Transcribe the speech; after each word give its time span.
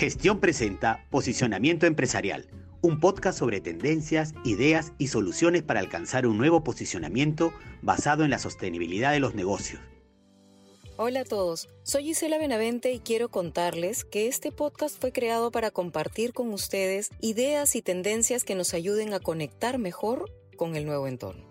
Gestión 0.00 0.40
presenta 0.40 1.04
Posicionamiento 1.10 1.84
Empresarial, 1.84 2.46
un 2.80 3.00
podcast 3.00 3.38
sobre 3.38 3.60
tendencias, 3.60 4.32
ideas 4.46 4.94
y 4.96 5.08
soluciones 5.08 5.62
para 5.62 5.80
alcanzar 5.80 6.26
un 6.26 6.38
nuevo 6.38 6.64
posicionamiento 6.64 7.52
basado 7.82 8.24
en 8.24 8.30
la 8.30 8.38
sostenibilidad 8.38 9.12
de 9.12 9.20
los 9.20 9.34
negocios. 9.34 9.82
Hola 10.96 11.20
a 11.20 11.24
todos, 11.24 11.68
soy 11.82 12.04
Gisela 12.04 12.38
Benavente 12.38 12.92
y 12.92 13.00
quiero 13.00 13.28
contarles 13.28 14.06
que 14.06 14.26
este 14.26 14.52
podcast 14.52 14.98
fue 14.98 15.12
creado 15.12 15.50
para 15.50 15.70
compartir 15.70 16.32
con 16.32 16.50
ustedes 16.54 17.10
ideas 17.20 17.76
y 17.76 17.82
tendencias 17.82 18.44
que 18.44 18.54
nos 18.54 18.72
ayuden 18.72 19.12
a 19.12 19.20
conectar 19.20 19.76
mejor 19.76 20.32
con 20.56 20.76
el 20.76 20.86
nuevo 20.86 21.08
entorno. 21.08 21.44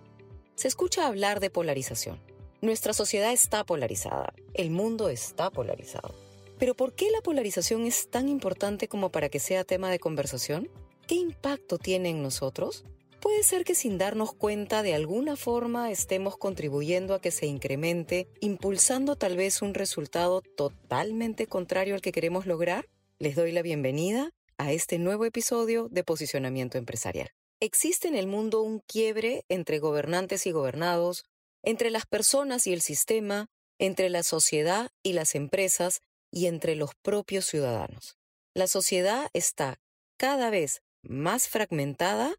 Se 0.56 0.68
escucha 0.68 1.06
hablar 1.06 1.40
de 1.40 1.52
polarización. 1.52 2.20
Nuestra 2.62 2.94
sociedad 2.94 3.32
está 3.32 3.64
polarizada, 3.64 4.34
el 4.56 4.72
mundo 4.72 5.10
está 5.10 5.52
polarizado. 5.52 6.29
Pero 6.60 6.76
¿por 6.76 6.94
qué 6.94 7.10
la 7.10 7.22
polarización 7.22 7.86
es 7.86 8.10
tan 8.10 8.28
importante 8.28 8.90
como 8.90 9.12
para 9.12 9.30
que 9.30 9.40
sea 9.40 9.64
tema 9.64 9.90
de 9.90 9.98
conversación? 9.98 10.70
¿Qué 11.08 11.16
impacto 11.16 11.78
tiene 11.78 12.10
en 12.10 12.22
nosotros? 12.22 12.84
Puede 13.22 13.44
ser 13.44 13.64
que 13.64 13.76
sin 13.76 13.98
darnos 13.98 14.34
cuenta 14.34 14.84
de 14.84 14.94
alguna 14.94 15.38
forma 15.38 15.90
estemos 15.90 16.38
contribuyendo 16.38 17.14
a 17.14 17.22
que 17.22 17.32
se 17.32 17.46
incremente, 17.46 18.28
impulsando 18.42 19.16
tal 19.16 19.38
vez 19.38 19.62
un 19.62 19.74
resultado 19.74 20.42
totalmente 20.42 21.48
contrario 21.48 21.96
al 21.96 22.02
que 22.02 22.12
queremos 22.12 22.46
lograr. 22.46 22.88
Les 23.20 23.38
doy 23.38 23.54
la 23.54 23.62
bienvenida 23.62 24.32
a 24.58 24.74
este 24.74 25.00
nuevo 25.00 25.24
episodio 25.24 25.88
de 25.90 26.04
Posicionamiento 26.04 26.78
Empresarial. 26.78 27.30
Existe 27.62 28.10
en 28.10 28.16
el 28.16 28.28
mundo 28.28 28.62
un 28.62 28.80
quiebre 28.80 29.46
entre 29.48 29.80
gobernantes 29.80 30.46
y 30.46 30.52
gobernados, 30.52 31.24
entre 31.64 31.90
las 31.90 32.06
personas 32.06 32.68
y 32.68 32.74
el 32.74 32.82
sistema, 32.82 33.48
entre 33.80 34.10
la 34.10 34.24
sociedad 34.24 34.92
y 35.04 35.14
las 35.14 35.36
empresas, 35.36 36.02
y 36.32 36.48
entre 36.48 36.76
los 36.76 36.92
propios 37.02 37.46
ciudadanos. 37.46 38.18
La 38.54 38.68
sociedad 38.68 39.30
está 39.34 39.80
cada 40.18 40.50
vez 40.50 40.82
más 41.02 41.48
fragmentada 41.48 42.36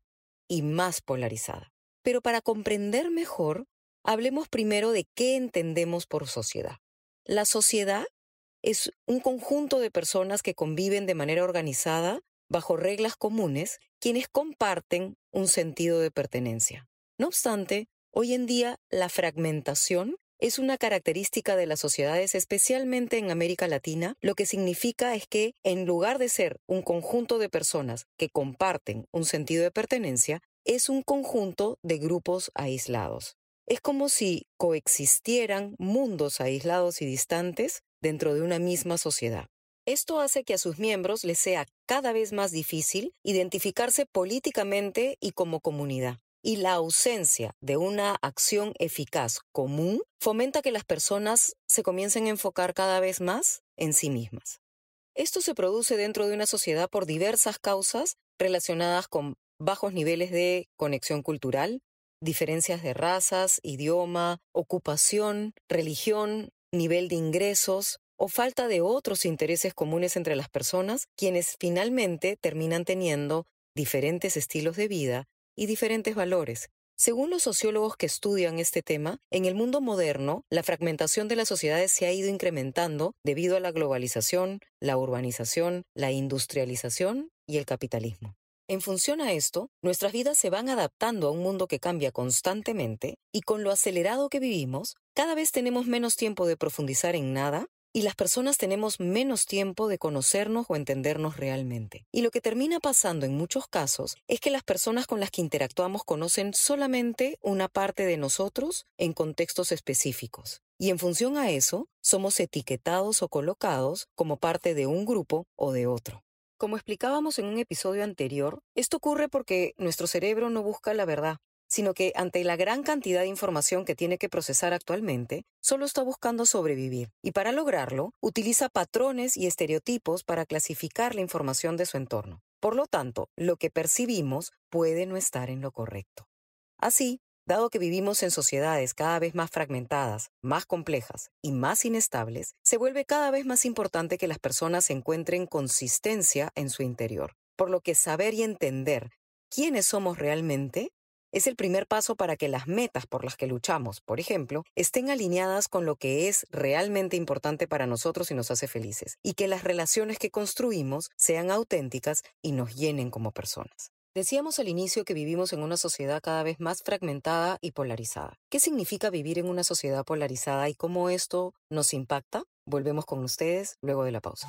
y 0.49 0.63
más 0.63 1.01
polarizada. 1.01 1.73
Pero 2.03 2.21
para 2.21 2.41
comprender 2.41 3.11
mejor, 3.11 3.67
hablemos 4.05 4.49
primero 4.49 4.93
de 4.93 5.07
qué 5.15 5.37
entendemos 5.37 6.07
por 6.07 6.29
sociedad. 6.29 6.77
La 7.25 7.45
sociedad 7.45 8.07
es 8.63 8.93
un 9.07 9.21
conjunto 9.21 9.79
de 9.79 9.91
personas 9.91 10.43
que 10.43 10.55
conviven 10.55 11.07
de 11.07 11.15
manera 11.15 11.45
organizada 11.45 12.21
bajo 12.49 12.77
reglas 12.77 13.17
comunes, 13.17 13.79
quienes 14.01 14.29
comparten 14.29 15.17
un 15.31 15.47
sentido 15.47 16.01
de 16.01 16.11
pertenencia. 16.11 16.89
No 17.17 17.29
obstante, 17.29 17.89
hoy 18.11 18.35
en 18.35 18.47
día 18.47 18.79
la 18.91 19.09
fragmentación 19.09 20.17
es 20.41 20.59
una 20.59 20.79
característica 20.79 21.55
de 21.55 21.67
las 21.67 21.81
sociedades, 21.81 22.35
especialmente 22.35 23.19
en 23.19 23.31
América 23.31 23.69
Latina, 23.69 24.17
lo 24.23 24.35
que 24.35 24.47
significa 24.47 25.15
es 25.15 25.27
que 25.27 25.55
en 25.63 25.85
lugar 25.85 26.19
de 26.19 26.31
ser 26.31 26.61
un 26.67 26.83
conjunto 26.83 27.39
de 27.39 27.51
personas 27.51 28.07
que 28.17 28.31
comparten 28.31 29.07
un 29.13 29.27
sentido 29.27 29.63
de 29.63 29.71
pertenencia, 29.71 30.41
es 30.65 30.89
un 30.89 31.03
conjunto 31.03 31.79
de 31.83 31.99
grupos 31.99 32.51
aislados. 32.55 33.37
Es 33.67 33.81
como 33.81 34.09
si 34.09 34.47
coexistieran 34.57 35.77
mundos 35.79 36.41
aislados 36.41 37.03
y 37.03 37.07
distantes 37.07 37.83
dentro 38.01 38.35
de 38.35 38.41
una 38.43 38.59
misma 38.59 38.97
sociedad. 38.97 39.47
Esto 39.87 40.21
hace 40.21 40.45
que 40.45 40.55
a 40.55 40.59
sus 40.59 40.79
miembros 40.79 41.23
les 41.23 41.39
sea 41.39 41.67
cada 41.87 42.13
vez 42.13 42.33
más 42.33 42.51
difícil 42.51 43.13
identificarse 43.23 44.07
políticamente 44.07 45.17
y 45.21 45.33
como 45.33 45.61
comunidad 45.61 46.19
y 46.43 46.57
la 46.57 46.73
ausencia 46.73 47.55
de 47.61 47.77
una 47.77 48.17
acción 48.23 48.73
eficaz 48.79 49.41
común 49.53 50.03
fomenta 50.21 50.63
que 50.63 50.73
las 50.73 50.85
personas 50.85 51.57
se 51.69 51.83
comiencen 51.83 52.27
a 52.27 52.31
enfocar 52.31 52.75
cada 52.75 53.01
vez 53.01 53.21
más 53.21 53.63
en 53.77 53.93
sí 53.93 54.11
mismas. 54.11 54.61
Esto 55.15 55.41
se 55.41 55.55
produce 55.55 55.97
dentro 55.97 56.27
de 56.27 56.35
una 56.35 56.47
sociedad 56.47 56.89
por 56.89 57.07
diversas 57.07 57.59
causas 57.59 58.17
relacionadas 58.39 59.09
con 59.09 59.37
bajos 59.59 59.93
niveles 59.93 60.31
de 60.31 60.69
conexión 60.77 61.23
cultural, 61.23 61.83
diferencias 62.23 62.83
de 62.83 62.95
razas, 62.95 63.61
idioma, 63.63 64.39
ocupación, 64.53 65.53
religión, 65.69 66.51
nivel 66.73 67.09
de 67.09 67.17
ingresos 67.17 67.99
o 68.17 68.29
falta 68.29 68.69
de 68.69 68.81
otros 68.81 69.25
intereses 69.25 69.75
comunes 69.75 70.17
entre 70.17 70.37
las 70.37 70.49
personas, 70.49 71.07
quienes 71.17 71.57
finalmente 71.59 72.37
terminan 72.37 72.85
teniendo 72.85 73.47
diferentes 73.75 74.37
estilos 74.37 74.77
de 74.77 74.89
vida 74.89 75.29
y 75.61 75.67
diferentes 75.67 76.15
valores. 76.15 76.71
Según 76.97 77.29
los 77.29 77.43
sociólogos 77.43 77.95
que 77.99 78.07
estudian 78.07 78.59
este 78.59 78.81
tema, 78.83 79.19
en 79.31 79.45
el 79.45 79.55
mundo 79.55 79.83
moderno, 79.83 80.47
la 80.49 80.63
fragmentación 80.63 81.29
de 81.29 81.37
las 81.37 81.49
sociedades 81.49 81.93
se 81.93 82.07
ha 82.07 82.13
ido 82.13 82.31
incrementando 82.31 83.13
debido 83.23 83.59
a 83.59 83.61
la 83.61 83.71
globalización, 83.71 84.61
la 84.81 84.97
urbanización, 84.97 85.83
la 85.95 86.13
industrialización 86.13 87.29
y 87.47 87.59
el 87.59 87.67
capitalismo. 87.67 88.37
En 88.69 88.81
función 88.81 89.21
a 89.21 89.35
esto, 89.35 89.69
nuestras 89.83 90.13
vidas 90.13 90.39
se 90.39 90.49
van 90.49 90.71
adaptando 90.71 91.29
a 91.29 91.31
un 91.31 91.43
mundo 91.43 91.67
que 91.67 91.79
cambia 91.79 92.11
constantemente 92.11 93.19
y 93.31 93.43
con 93.43 93.63
lo 93.63 93.71
acelerado 93.71 94.31
que 94.31 94.41
vivimos, 94.41 94.97
cada 95.15 95.35
vez 95.35 95.53
tenemos 95.53 95.87
menos 95.87 96.17
tiempo 96.17 96.47
de 96.47 96.57
profundizar 96.57 97.15
en 97.17 97.35
nada 97.35 97.67
y 97.93 98.03
las 98.03 98.15
personas 98.15 98.57
tenemos 98.57 99.01
menos 99.01 99.47
tiempo 99.47 99.89
de 99.89 99.99
conocernos 99.99 100.67
o 100.69 100.77
entendernos 100.77 101.37
realmente. 101.37 102.07
Y 102.13 102.23
lo 102.23 102.31
que 102.31 102.41
termina 102.41 102.79
pasando 102.79 103.27
en 103.27 103.37
muchos 103.37 103.67
casos 103.67 104.17
es 104.29 104.41
que 104.41 104.51
las 104.51 104.63
personas 104.63 105.07
con 105.07 105.21
las 105.21 105.31
que 105.31 105.41
interactuamos 105.41 106.05
conocen 106.05 106.55
solamente 106.55 107.39
una 107.43 107.69
parte 107.69 108.05
de 108.05 108.17
nosotros 108.17 108.87
en 108.97 109.13
contextos 109.13 109.73
específicos. 109.73 110.63
Y 110.79 110.91
en 110.91 110.99
función 110.99 111.37
a 111.37 111.51
eso, 111.51 111.89
somos 112.01 112.39
etiquetados 112.41 113.23
o 113.23 113.29
colocados 113.29 114.09
como 114.15 114.39
parte 114.39 114.75
de 114.75 114.87
un 114.87 115.05
grupo 115.05 115.47
o 115.57 115.73
de 115.73 115.87
otro. 115.87 116.23
Como 116.57 116.77
explicábamos 116.77 117.39
en 117.39 117.47
un 117.47 117.59
episodio 117.59 118.05
anterior, 118.05 118.63
esto 118.75 118.99
ocurre 118.99 119.29
porque 119.29 119.75
nuestro 119.79 120.07
cerebro 120.07 120.51
no 120.51 120.63
busca 120.63 120.95
la 120.95 121.07
verdad, 121.07 121.39
sino 121.71 121.95
que 121.95 122.13
ante 122.17 122.43
la 122.43 122.57
gran 122.57 122.83
cantidad 122.83 123.21
de 123.21 123.29
información 123.29 123.85
que 123.85 123.95
tiene 123.95 124.19
que 124.19 124.29
procesar 124.29 124.75
actualmente, 124.75 125.45
solo 125.63 125.87
está 125.87 126.03
buscando 126.03 126.45
sobrevivir 126.45 127.13
y 127.23 127.31
para 127.31 127.53
lograrlo 127.53 128.13
utiliza 128.21 128.69
patrones 128.69 129.37
y 129.37 129.47
estereotipos 129.47 130.25
para 130.25 130.47
clasificar 130.47 131.15
la 131.15 131.21
información 131.21 131.77
de 131.77 131.87
su 131.87 131.97
entorno. 131.97 132.43
Por 132.59 132.75
lo 132.75 132.87
tanto, 132.87 133.29
lo 133.37 133.57
que 133.57 133.71
percibimos 133.71 134.53
puede 134.69 135.07
no 135.07 135.17
estar 135.17 135.49
en 135.49 135.61
lo 135.61 135.71
correcto. 135.71 136.27
Así, 136.77 137.21
dado 137.47 137.71
que 137.71 137.79
vivimos 137.79 138.23
en 138.25 138.33
sociedades 138.33 138.93
cada 138.93 139.19
vez 139.21 139.35
más 139.35 139.51
fragmentadas, 139.51 140.31
más 140.43 140.67
complejas 140.67 141.31
y 141.41 141.53
más 141.53 141.85
inestables, 141.85 142.55
se 142.65 142.79
vuelve 142.79 143.05
cada 143.05 143.31
vez 143.31 143.47
más 143.47 143.65
importante 143.65 144.19
que 144.19 144.29
las 144.29 144.41
personas 144.41 144.91
encuentren 144.91 145.47
consistencia 145.47 146.51
en 146.57 146.69
su 146.69 146.83
interior, 146.83 147.37
por 147.57 147.71
lo 147.71 147.81
que 147.81 147.95
saber 147.95 148.35
y 148.35 148.43
entender 148.43 149.13
quiénes 149.49 149.87
somos 149.87 150.19
realmente 150.19 150.93
es 151.33 151.47
el 151.47 151.57
primer 151.57 151.87
paso 151.87 152.17
para 152.17 152.37
que 152.37 152.49
las 152.49 152.67
metas 152.67 153.07
por 153.07 153.25
las 153.25 153.37
que 153.37 153.47
luchamos, 153.47 154.01
por 154.01 154.21
ejemplo, 154.21 154.65
estén 154.75 155.11
alineadas 155.11 155.69
con 155.69 155.87
lo 155.87 155.97
que 155.97 156.29
es 156.29 156.47
realmente 156.51 157.17
importante 157.17 157.69
para 157.69 157.87
nosotros 157.87 158.31
y 158.31 158.35
nos 158.35 158.51
hace 158.51 158.69
felices, 158.69 159.19
y 159.23 159.35
que 159.35 159.49
las 159.49 159.65
relaciones 159.65 160.19
que 160.19 160.31
construimos 160.31 161.11
sean 161.17 161.51
auténticas 161.51 162.23
y 162.43 162.53
nos 162.53 162.75
llenen 162.75 163.11
como 163.11 163.33
personas. 163.33 163.93
Decíamos 164.13 164.59
al 164.59 164.67
inicio 164.67 165.05
que 165.05 165.15
vivimos 165.15 165.53
en 165.53 165.63
una 165.63 165.77
sociedad 165.77 166.21
cada 166.21 166.43
vez 166.43 166.59
más 166.59 166.83
fragmentada 166.83 167.59
y 167.61 167.71
polarizada. 167.71 168.41
¿Qué 168.49 168.59
significa 168.59 169.09
vivir 169.09 169.39
en 169.39 169.49
una 169.49 169.63
sociedad 169.63 170.05
polarizada 170.05 170.69
y 170.69 170.75
cómo 170.75 171.11
esto 171.11 171.55
nos 171.69 171.95
impacta? 171.95 172.43
Volvemos 172.67 173.07
con 173.07 173.23
ustedes 173.23 173.77
luego 173.83 174.03
de 174.03 174.11
la 174.11 174.21
pausa. 174.21 174.49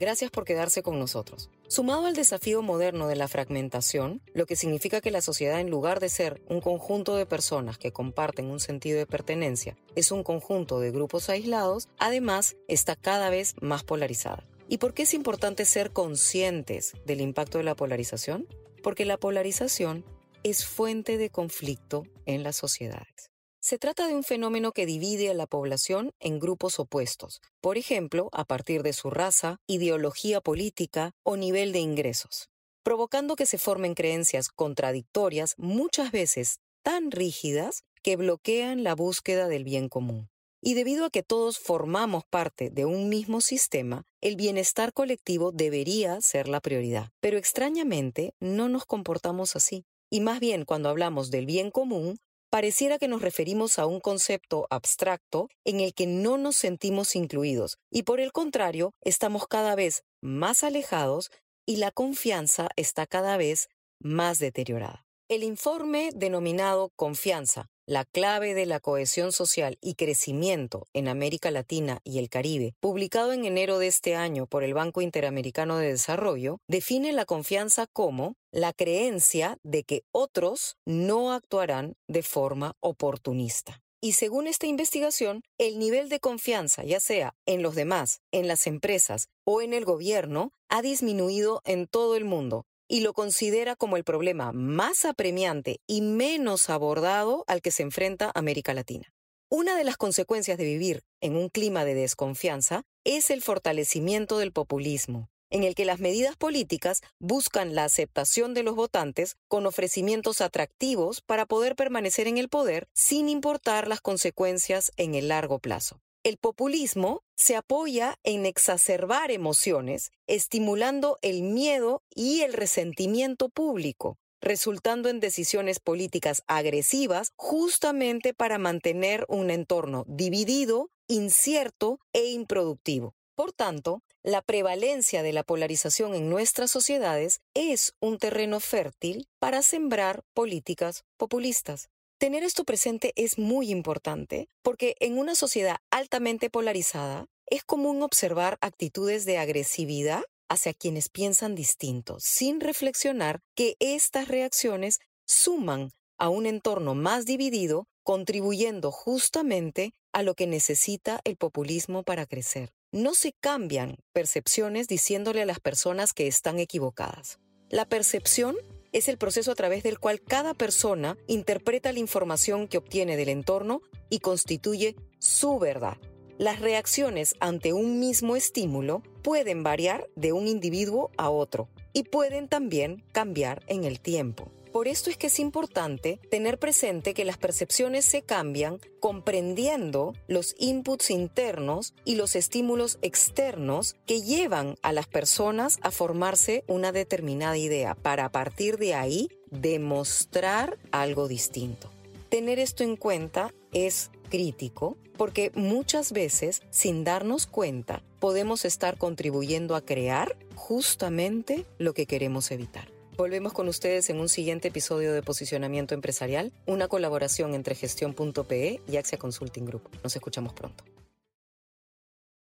Gracias 0.00 0.30
por 0.30 0.44
quedarse 0.44 0.82
con 0.82 0.98
nosotros. 0.98 1.50
Sumado 1.68 2.06
al 2.06 2.14
desafío 2.14 2.62
moderno 2.62 3.06
de 3.06 3.16
la 3.16 3.28
fragmentación, 3.28 4.20
lo 4.34 4.46
que 4.46 4.56
significa 4.56 5.00
que 5.00 5.10
la 5.10 5.20
sociedad 5.20 5.60
en 5.60 5.70
lugar 5.70 6.00
de 6.00 6.08
ser 6.08 6.42
un 6.48 6.60
conjunto 6.60 7.14
de 7.16 7.26
personas 7.26 7.78
que 7.78 7.92
comparten 7.92 8.46
un 8.46 8.60
sentido 8.60 8.98
de 8.98 9.06
pertenencia, 9.06 9.76
es 9.94 10.10
un 10.10 10.24
conjunto 10.24 10.80
de 10.80 10.90
grupos 10.90 11.28
aislados, 11.28 11.88
además 11.98 12.56
está 12.68 12.96
cada 12.96 13.30
vez 13.30 13.54
más 13.60 13.84
polarizada. 13.84 14.46
¿Y 14.68 14.78
por 14.78 14.94
qué 14.94 15.02
es 15.02 15.14
importante 15.14 15.64
ser 15.64 15.92
conscientes 15.92 16.94
del 17.04 17.20
impacto 17.20 17.58
de 17.58 17.64
la 17.64 17.76
polarización? 17.76 18.48
Porque 18.82 19.04
la 19.04 19.18
polarización 19.18 20.04
es 20.42 20.64
fuente 20.64 21.18
de 21.18 21.30
conflicto 21.30 22.04
en 22.26 22.42
las 22.42 22.56
sociedades. 22.56 23.33
Se 23.64 23.78
trata 23.78 24.06
de 24.06 24.14
un 24.14 24.24
fenómeno 24.24 24.72
que 24.72 24.84
divide 24.84 25.30
a 25.30 25.34
la 25.34 25.46
población 25.46 26.12
en 26.20 26.38
grupos 26.38 26.78
opuestos, 26.78 27.40
por 27.62 27.78
ejemplo, 27.78 28.28
a 28.32 28.44
partir 28.44 28.82
de 28.82 28.92
su 28.92 29.08
raza, 29.08 29.56
ideología 29.66 30.42
política 30.42 31.12
o 31.22 31.38
nivel 31.38 31.72
de 31.72 31.78
ingresos, 31.78 32.50
provocando 32.82 33.36
que 33.36 33.46
se 33.46 33.56
formen 33.56 33.94
creencias 33.94 34.50
contradictorias, 34.50 35.54
muchas 35.56 36.12
veces 36.12 36.58
tan 36.82 37.10
rígidas, 37.10 37.84
que 38.02 38.16
bloquean 38.16 38.84
la 38.84 38.94
búsqueda 38.94 39.48
del 39.48 39.64
bien 39.64 39.88
común. 39.88 40.28
Y 40.60 40.74
debido 40.74 41.06
a 41.06 41.10
que 41.10 41.22
todos 41.22 41.58
formamos 41.58 42.24
parte 42.28 42.68
de 42.68 42.84
un 42.84 43.08
mismo 43.08 43.40
sistema, 43.40 44.04
el 44.20 44.36
bienestar 44.36 44.92
colectivo 44.92 45.52
debería 45.52 46.20
ser 46.20 46.48
la 46.48 46.60
prioridad. 46.60 47.12
Pero 47.20 47.38
extrañamente 47.38 48.34
no 48.40 48.68
nos 48.68 48.84
comportamos 48.84 49.56
así. 49.56 49.86
Y 50.10 50.20
más 50.20 50.38
bien 50.38 50.66
cuando 50.66 50.90
hablamos 50.90 51.30
del 51.30 51.46
bien 51.46 51.70
común, 51.70 52.18
pareciera 52.54 53.00
que 53.00 53.08
nos 53.08 53.20
referimos 53.20 53.80
a 53.80 53.86
un 53.86 53.98
concepto 53.98 54.68
abstracto 54.70 55.48
en 55.64 55.80
el 55.80 55.92
que 55.92 56.06
no 56.06 56.38
nos 56.38 56.54
sentimos 56.54 57.16
incluidos 57.16 57.78
y 57.90 58.04
por 58.04 58.20
el 58.20 58.30
contrario 58.30 58.92
estamos 59.00 59.48
cada 59.48 59.74
vez 59.74 60.04
más 60.22 60.62
alejados 60.62 61.32
y 61.66 61.78
la 61.78 61.90
confianza 61.90 62.68
está 62.76 63.08
cada 63.08 63.36
vez 63.38 63.70
más 63.98 64.38
deteriorada. 64.38 65.04
El 65.28 65.42
informe 65.42 66.10
denominado 66.14 66.92
Confianza, 66.94 67.66
la 67.86 68.04
clave 68.04 68.54
de 68.54 68.66
la 68.66 68.80
cohesión 68.80 69.32
social 69.32 69.78
y 69.80 69.94
crecimiento 69.94 70.86
en 70.92 71.08
América 71.08 71.50
Latina 71.50 72.00
y 72.04 72.18
el 72.18 72.28
Caribe, 72.28 72.74
publicado 72.80 73.32
en 73.32 73.44
enero 73.44 73.78
de 73.78 73.88
este 73.88 74.14
año 74.14 74.46
por 74.46 74.64
el 74.64 74.74
Banco 74.74 75.02
Interamericano 75.02 75.76
de 75.76 75.88
Desarrollo, 75.88 76.58
define 76.66 77.12
la 77.12 77.24
confianza 77.26 77.86
como 77.86 78.36
la 78.52 78.72
creencia 78.72 79.58
de 79.62 79.84
que 79.84 80.04
otros 80.12 80.76
no 80.86 81.32
actuarán 81.32 81.96
de 82.08 82.22
forma 82.22 82.76
oportunista. 82.80 83.82
Y 84.00 84.12
según 84.12 84.46
esta 84.46 84.66
investigación, 84.66 85.42
el 85.56 85.78
nivel 85.78 86.10
de 86.10 86.20
confianza, 86.20 86.84
ya 86.84 87.00
sea 87.00 87.34
en 87.46 87.62
los 87.62 87.74
demás, 87.74 88.20
en 88.32 88.48
las 88.48 88.66
empresas 88.66 89.28
o 89.44 89.62
en 89.62 89.72
el 89.72 89.86
gobierno, 89.86 90.52
ha 90.68 90.82
disminuido 90.82 91.62
en 91.64 91.86
todo 91.86 92.14
el 92.14 92.26
mundo, 92.26 92.66
y 92.88 93.00
lo 93.00 93.12
considera 93.12 93.76
como 93.76 93.96
el 93.96 94.04
problema 94.04 94.52
más 94.52 95.04
apremiante 95.04 95.80
y 95.86 96.00
menos 96.02 96.70
abordado 96.70 97.44
al 97.46 97.62
que 97.62 97.70
se 97.70 97.82
enfrenta 97.82 98.30
América 98.34 98.74
Latina. 98.74 99.12
Una 99.50 99.76
de 99.76 99.84
las 99.84 99.96
consecuencias 99.96 100.58
de 100.58 100.64
vivir 100.64 101.02
en 101.20 101.36
un 101.36 101.48
clima 101.48 101.84
de 101.84 101.94
desconfianza 101.94 102.82
es 103.04 103.30
el 103.30 103.42
fortalecimiento 103.42 104.38
del 104.38 104.52
populismo, 104.52 105.28
en 105.50 105.62
el 105.62 105.74
que 105.74 105.84
las 105.84 106.00
medidas 106.00 106.36
políticas 106.36 107.00
buscan 107.20 107.74
la 107.74 107.84
aceptación 107.84 108.54
de 108.54 108.64
los 108.64 108.74
votantes 108.74 109.36
con 109.46 109.66
ofrecimientos 109.66 110.40
atractivos 110.40 111.20
para 111.20 111.46
poder 111.46 111.76
permanecer 111.76 112.26
en 112.26 112.38
el 112.38 112.48
poder 112.48 112.88
sin 112.94 113.28
importar 113.28 113.86
las 113.86 114.00
consecuencias 114.00 114.90
en 114.96 115.14
el 115.14 115.28
largo 115.28 115.60
plazo. 115.60 116.00
El 116.24 116.38
populismo 116.38 117.22
se 117.36 117.54
apoya 117.54 118.18
en 118.22 118.46
exacerbar 118.46 119.30
emociones, 119.30 120.10
estimulando 120.26 121.18
el 121.20 121.42
miedo 121.42 122.02
y 122.08 122.40
el 122.40 122.54
resentimiento 122.54 123.50
público, 123.50 124.16
resultando 124.40 125.10
en 125.10 125.20
decisiones 125.20 125.80
políticas 125.80 126.42
agresivas 126.46 127.32
justamente 127.36 128.32
para 128.32 128.56
mantener 128.56 129.26
un 129.28 129.50
entorno 129.50 130.06
dividido, 130.08 130.88
incierto 131.08 131.98
e 132.14 132.30
improductivo. 132.30 133.14
Por 133.34 133.52
tanto, 133.52 134.00
la 134.22 134.40
prevalencia 134.40 135.22
de 135.22 135.34
la 135.34 135.42
polarización 135.42 136.14
en 136.14 136.30
nuestras 136.30 136.70
sociedades 136.70 137.42
es 137.52 137.92
un 138.00 138.16
terreno 138.16 138.60
fértil 138.60 139.28
para 139.38 139.60
sembrar 139.60 140.22
políticas 140.32 141.04
populistas. 141.18 141.90
Tener 142.18 142.44
esto 142.44 142.64
presente 142.64 143.12
es 143.16 143.38
muy 143.38 143.70
importante 143.70 144.48
porque 144.62 144.94
en 145.00 145.18
una 145.18 145.34
sociedad 145.34 145.78
altamente 145.90 146.48
polarizada 146.48 147.26
es 147.46 147.64
común 147.64 148.02
observar 148.02 148.56
actitudes 148.60 149.24
de 149.24 149.38
agresividad 149.38 150.22
hacia 150.48 150.74
quienes 150.74 151.08
piensan 151.08 151.54
distinto, 151.54 152.16
sin 152.20 152.60
reflexionar 152.60 153.40
que 153.54 153.76
estas 153.80 154.28
reacciones 154.28 155.00
suman 155.26 155.90
a 156.16 156.28
un 156.28 156.46
entorno 156.46 156.94
más 156.94 157.26
dividido, 157.26 157.88
contribuyendo 158.04 158.92
justamente 158.92 159.92
a 160.12 160.22
lo 160.22 160.34
que 160.34 160.46
necesita 160.46 161.20
el 161.24 161.36
populismo 161.36 162.04
para 162.04 162.26
crecer. 162.26 162.70
No 162.92 163.14
se 163.14 163.32
cambian 163.40 163.96
percepciones 164.12 164.86
diciéndole 164.86 165.42
a 165.42 165.46
las 165.46 165.58
personas 165.58 166.12
que 166.12 166.28
están 166.28 166.60
equivocadas. 166.60 167.38
La 167.70 167.86
percepción 167.86 168.56
es 168.94 169.08
el 169.08 169.18
proceso 169.18 169.50
a 169.50 169.56
través 169.56 169.82
del 169.82 169.98
cual 169.98 170.22
cada 170.22 170.54
persona 170.54 171.18
interpreta 171.26 171.92
la 171.92 171.98
información 171.98 172.68
que 172.68 172.78
obtiene 172.78 173.16
del 173.16 173.28
entorno 173.28 173.82
y 174.08 174.20
constituye 174.20 174.94
su 175.18 175.58
verdad. 175.58 175.98
Las 176.38 176.60
reacciones 176.60 177.34
ante 177.40 177.72
un 177.72 177.98
mismo 177.98 178.36
estímulo 178.36 179.02
pueden 179.22 179.64
variar 179.64 180.08
de 180.14 180.32
un 180.32 180.46
individuo 180.46 181.10
a 181.16 181.28
otro 181.28 181.68
y 181.92 182.04
pueden 182.04 182.48
también 182.48 183.04
cambiar 183.12 183.64
en 183.66 183.82
el 183.82 183.98
tiempo. 184.00 184.52
Por 184.74 184.88
esto 184.88 185.08
es 185.08 185.16
que 185.16 185.28
es 185.28 185.38
importante 185.38 186.18
tener 186.32 186.58
presente 186.58 187.14
que 187.14 187.24
las 187.24 187.38
percepciones 187.38 188.04
se 188.06 188.22
cambian 188.22 188.80
comprendiendo 188.98 190.14
los 190.26 190.56
inputs 190.58 191.10
internos 191.10 191.94
y 192.04 192.16
los 192.16 192.34
estímulos 192.34 192.98
externos 193.00 193.94
que 194.04 194.22
llevan 194.22 194.74
a 194.82 194.92
las 194.92 195.06
personas 195.06 195.78
a 195.82 195.92
formarse 195.92 196.64
una 196.66 196.90
determinada 196.90 197.56
idea 197.56 197.94
para 197.94 198.24
a 198.24 198.32
partir 198.32 198.76
de 198.78 198.94
ahí 198.94 199.28
demostrar 199.52 200.76
algo 200.90 201.28
distinto. 201.28 201.88
Tener 202.28 202.58
esto 202.58 202.82
en 202.82 202.96
cuenta 202.96 203.54
es 203.72 204.10
crítico 204.28 204.98
porque 205.16 205.52
muchas 205.54 206.10
veces, 206.10 206.62
sin 206.70 207.04
darnos 207.04 207.46
cuenta, 207.46 208.02
podemos 208.18 208.64
estar 208.64 208.98
contribuyendo 208.98 209.76
a 209.76 209.82
crear 209.82 210.36
justamente 210.56 211.64
lo 211.78 211.94
que 211.94 212.06
queremos 212.06 212.50
evitar. 212.50 212.93
Volvemos 213.16 213.52
con 213.52 213.68
ustedes 213.68 214.10
en 214.10 214.18
un 214.18 214.28
siguiente 214.28 214.68
episodio 214.68 215.12
de 215.12 215.22
Posicionamiento 215.22 215.94
Empresarial, 215.94 216.52
una 216.66 216.88
colaboración 216.88 217.54
entre 217.54 217.76
gestión.pe 217.76 218.80
y 218.88 218.96
Axia 218.96 219.18
Consulting 219.18 219.66
Group. 219.66 219.88
Nos 220.02 220.16
escuchamos 220.16 220.52
pronto. 220.52 220.82